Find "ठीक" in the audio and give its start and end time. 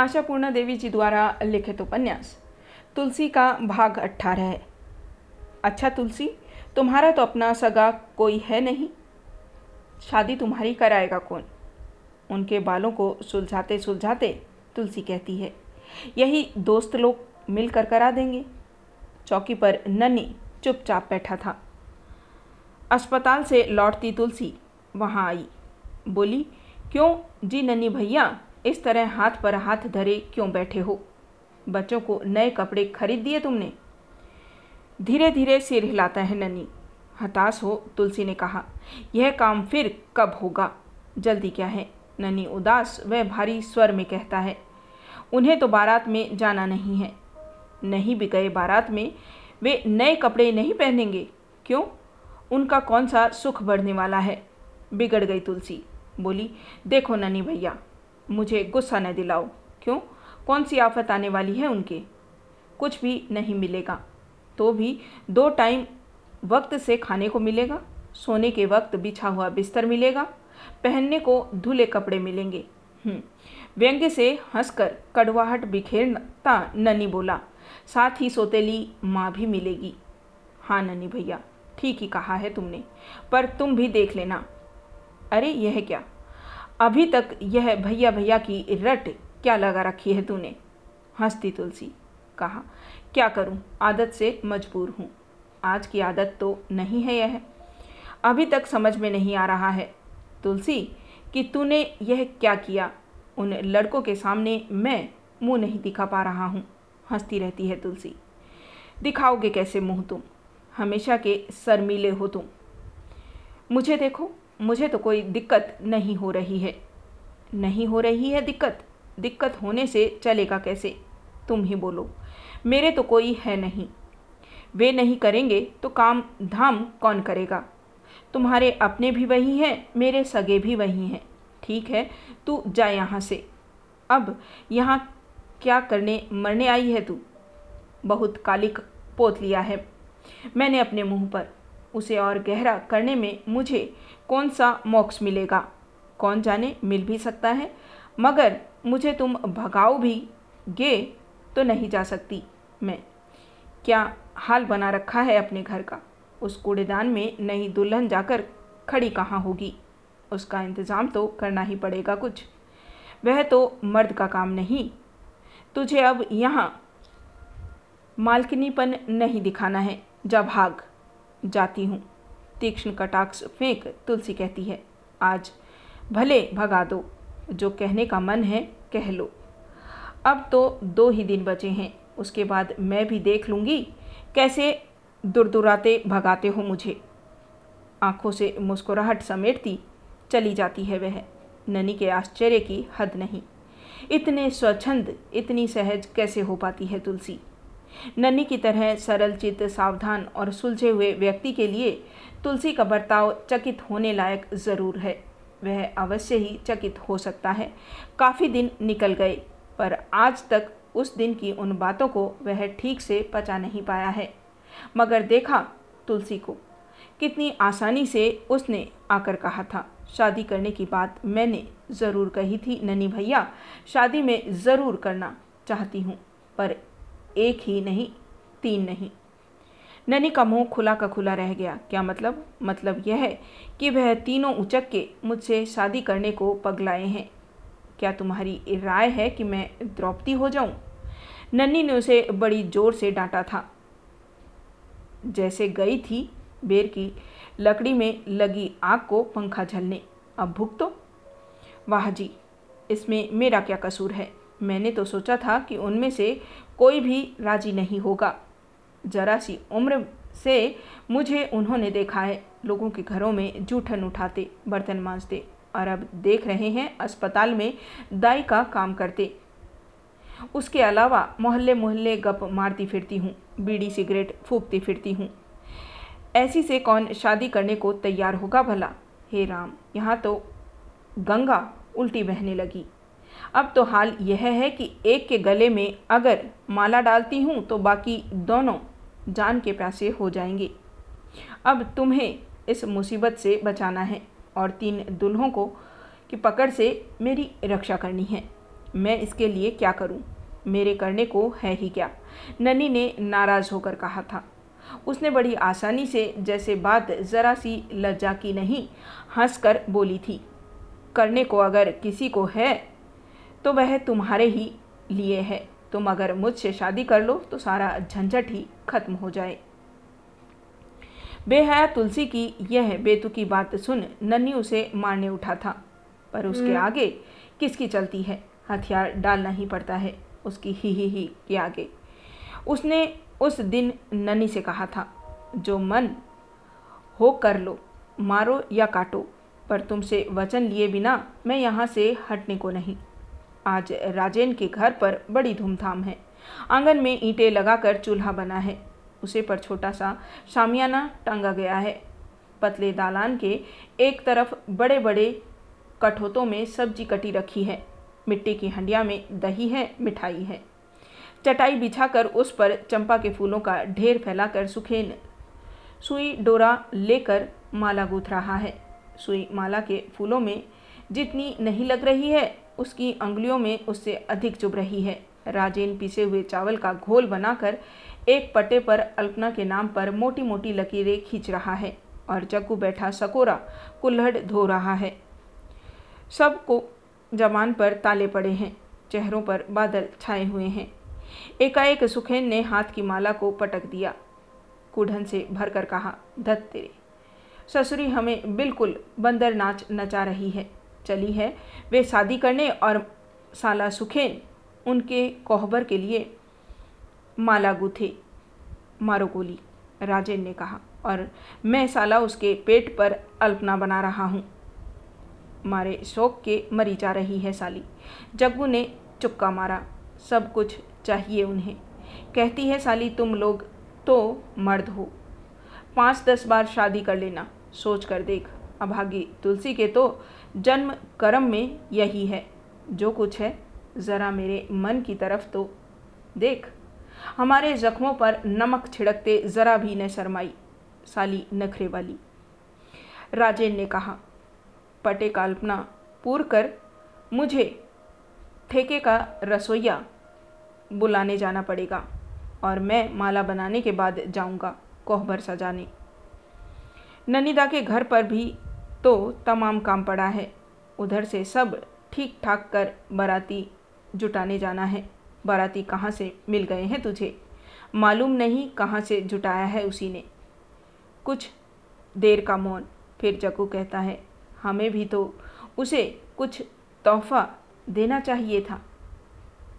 81.78-82.00, 131.62-131.90, 212.78-213.00, 462.12-462.38